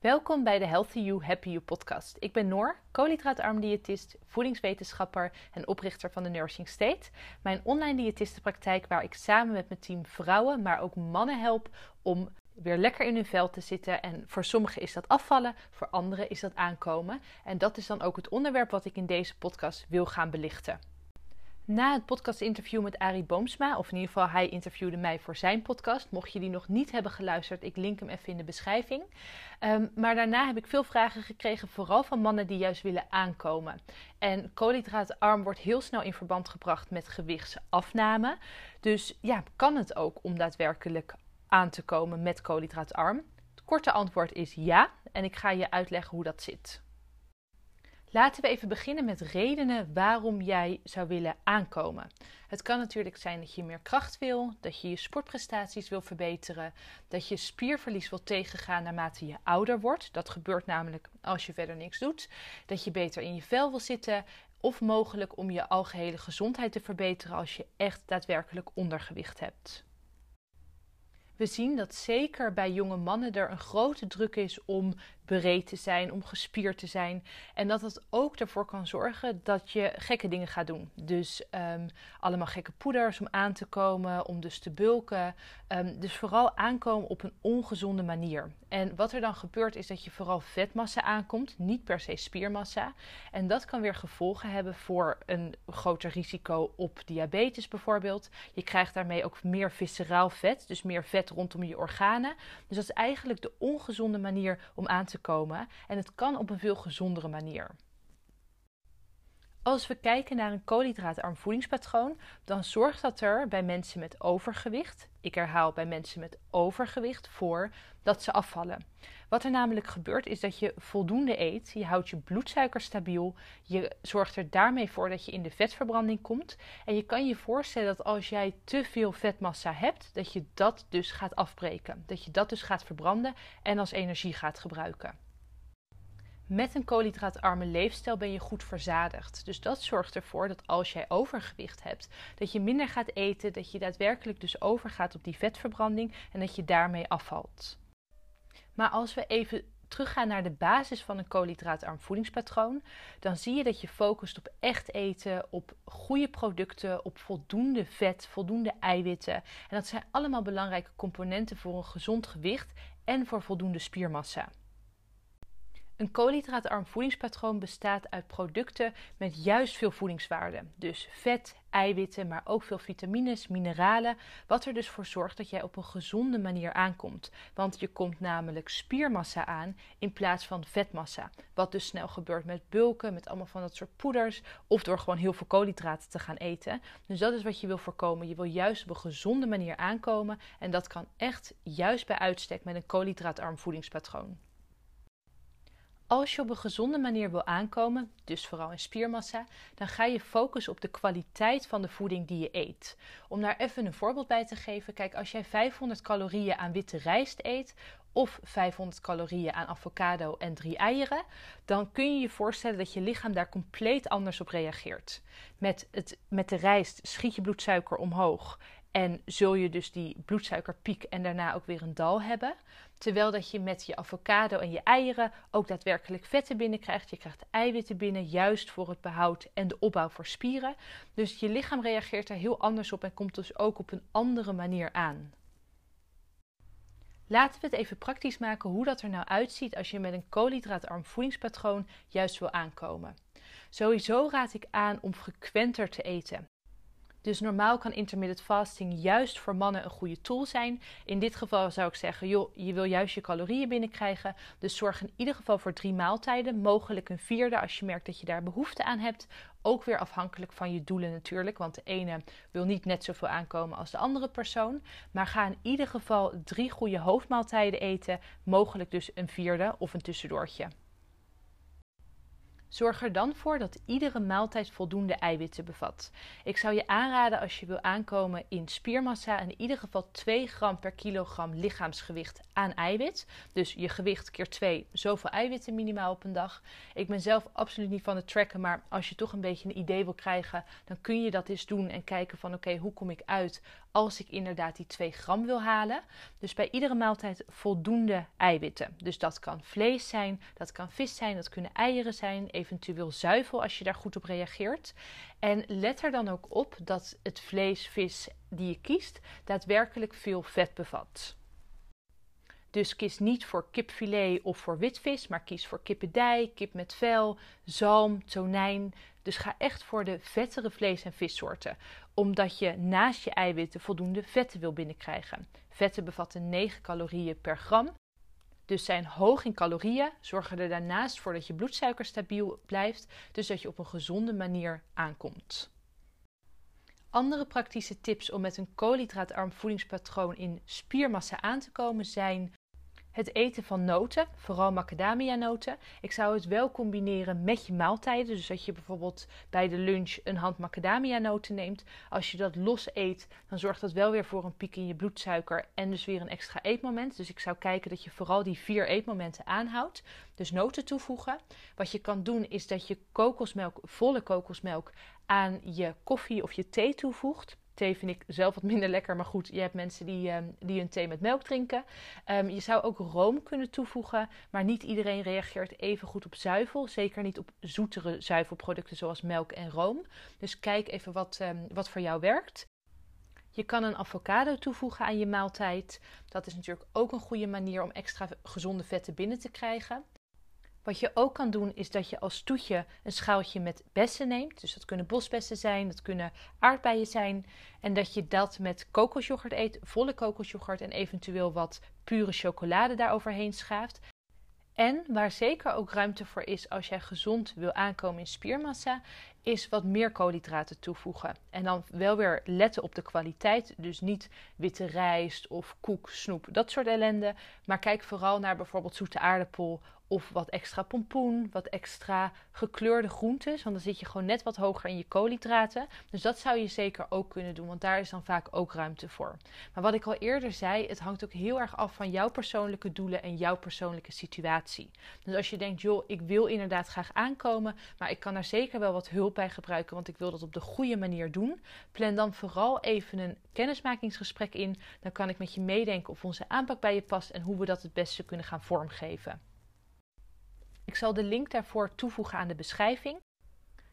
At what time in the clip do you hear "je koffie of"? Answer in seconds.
365.64-366.52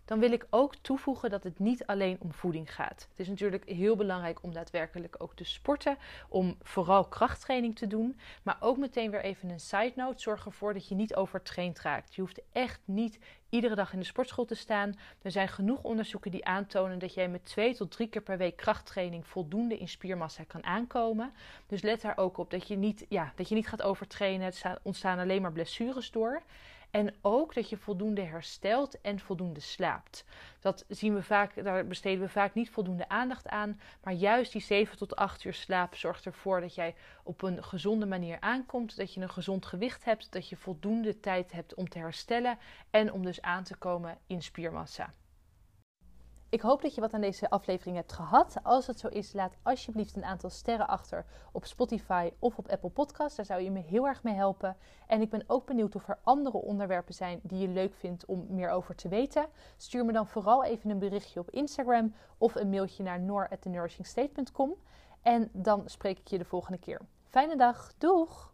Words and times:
Dan 0.06 0.20
wil 0.20 0.32
ik 0.32 0.48
ook 0.50 0.76
toevoegen 0.76 1.30
dat 1.30 1.44
het 1.44 1.60
niet 1.60 1.86
alleen 1.86 2.18
om 2.20 2.34
voeding 2.34 2.74
gaat. 2.74 3.08
Het 3.10 3.20
is 3.20 3.28
natuurlijk 3.28 3.70
heel 3.70 3.96
belangrijk 3.96 4.44
om 4.44 4.54
daadwerkelijk 4.54 5.16
ook 5.18 5.36
te 5.36 5.44
sporten, 5.44 5.98
om 6.30 6.58
vooral 6.62 7.08
krachttraining 7.08 7.76
te 7.76 7.88
doen. 7.88 8.20
Maar 8.44 8.58
ook 8.60 8.78
meteen 8.78 9.12
weer 9.12 9.22
even 9.22 9.50
een 9.50 9.60
side 9.60 9.92
note: 9.96 10.22
zorg 10.22 10.46
ervoor 10.46 10.74
dat 10.74 10.88
je 10.88 10.96
niet 10.96 11.16
overtraind 11.16 11.80
raakt. 11.80 12.16
Je 12.16 12.22
hoeft 12.22 12.42
echt 12.52 12.82
niet 12.86 13.20
iedere 13.50 13.76
dag 13.76 13.94
in 13.94 14.00
de 14.00 14.06
sportschool 14.06 14.46
te 14.46 14.56
staan. 14.56 14.96
Er 15.22 15.32
zijn 15.32 15.48
genoeg 15.48 15.84
onderzoeken 15.84 16.32
die 16.32 16.46
aantonen 16.46 17.00
dat 17.00 17.14
jij 17.14 17.30
met 17.30 17.46
twee 17.46 17.76
tot 17.76 17.92
drie 17.92 18.08
keer 18.08 18.22
per 18.22 18.38
week 18.38 18.56
krachttraining 18.56 19.28
voldoende 19.28 19.78
in 19.78 19.88
spiermassa 19.88 20.44
kan 20.44 20.64
aankomen. 20.64 21.34
Dus 21.68 21.82
let 21.82 22.02
daar 22.02 22.18
ook 22.18 22.38
op 22.38 22.52
dat 22.52 22.68
je 22.68 22.78
niet, 22.78 23.06
ja, 23.10 23.32
dat 23.36 23.50
je 23.50 23.56
niet 23.56 23.68
gaat 23.68 23.82
overtrainen. 23.82 24.52
Er 24.62 24.80
ontstaan 24.84 25.20
alleen 25.20 25.42
maar 25.42 25.52
blessures 25.52 26.12
door. 26.12 26.42
En 26.98 27.16
ook 27.22 27.54
dat 27.54 27.70
je 27.70 27.78
voldoende 27.78 28.22
herstelt 28.22 29.02
en 29.02 29.20
voldoende 29.20 29.60
slaapt. 29.60 30.26
Dat 30.60 30.86
zien 30.88 31.14
we 31.14 31.24
vaak, 31.24 31.64
daar 31.64 31.88
besteden 31.88 32.22
we 32.22 32.30
vaak 32.30 32.54
niet 32.54 32.70
voldoende 32.70 33.10
aandacht 33.10 33.48
aan. 33.48 33.80
Maar 34.04 34.14
juist 34.14 34.52
die 34.52 34.62
7 34.62 34.98
tot 34.98 35.16
8 35.16 35.44
uur 35.44 35.54
slaap 35.54 35.96
zorgt 35.96 36.26
ervoor 36.26 36.62
dat 36.62 36.76
jij 36.76 36.96
op 37.24 37.42
een 37.42 37.64
gezonde 37.64 38.06
manier 38.06 38.40
aankomt. 38.40 38.98
Dat 38.98 39.14
je 39.14 39.22
een 39.22 39.30
gezond 39.30 39.66
gewicht 39.66 40.06
hebt. 40.06 40.32
Dat 40.32 40.50
je 40.50 40.58
voldoende 40.58 41.20
tijd 41.20 41.52
hebt 41.52 41.74
om 41.74 41.90
te 41.90 42.00
herstellen. 42.00 42.58
En 42.90 43.12
om 43.12 43.24
dus 43.24 43.42
aan 43.42 43.64
te 43.64 43.76
komen 43.76 44.18
in 44.28 44.42
spiermassa. 44.42 45.14
Ik 46.50 46.62
hoop 46.62 46.82
dat 46.82 46.96
je 46.96 47.02
wat 47.02 47.14
aan 47.14 47.22
deze 47.22 47.50
aflevering 47.50 47.96
hebt 47.96 48.14
gehad. 48.14 48.58
Als 48.64 48.86
dat 48.86 49.00
zo 49.00 49.08
is, 49.08 49.34
laat 49.34 49.58
alsjeblieft 49.64 50.16
een 50.16 50.26
aantal 50.26 50.50
sterren 50.50 50.88
achter 50.88 51.26
op 51.52 51.66
Spotify 51.66 52.32
of 52.40 52.58
op 52.58 52.70
Apple 52.70 52.90
Podcasts. 52.90 53.36
Daar 53.36 53.46
zou 53.46 53.62
je 53.62 53.72
me 53.72 53.80
heel 53.80 54.08
erg 54.08 54.24
mee 54.24 54.34
helpen. 54.34 54.78
En 55.08 55.22
ik 55.22 55.30
ben 55.30 55.44
ook 55.48 55.66
benieuwd 55.66 55.96
of 55.96 56.08
er 56.08 56.20
andere 56.24 56.58
onderwerpen 56.58 57.14
zijn 57.14 57.40
die 57.44 57.60
je 57.60 57.68
leuk 57.68 57.94
vindt 57.94 58.26
om 58.26 58.46
meer 58.50 58.70
over 58.70 58.96
te 58.96 59.08
weten. 59.08 59.46
Stuur 59.78 60.06
me 60.06 60.12
dan 60.12 60.28
vooral 60.28 60.64
even 60.64 60.90
een 60.90 61.00
berichtje 61.00 61.40
op 61.40 61.50
Instagram 61.50 62.14
of 62.38 62.56
een 62.56 62.70
mailtje 62.70 63.04
naar 63.04 63.20
noor@thenourishingstate.com. 63.20 64.76
En 65.22 65.50
dan 65.54 65.82
spreek 65.86 66.20
ik 66.20 66.28
je 66.28 66.38
de 66.38 66.46
volgende 66.46 66.80
keer. 66.80 67.02
Fijne 67.24 67.56
dag. 67.56 67.94
Doeg! 67.98 68.54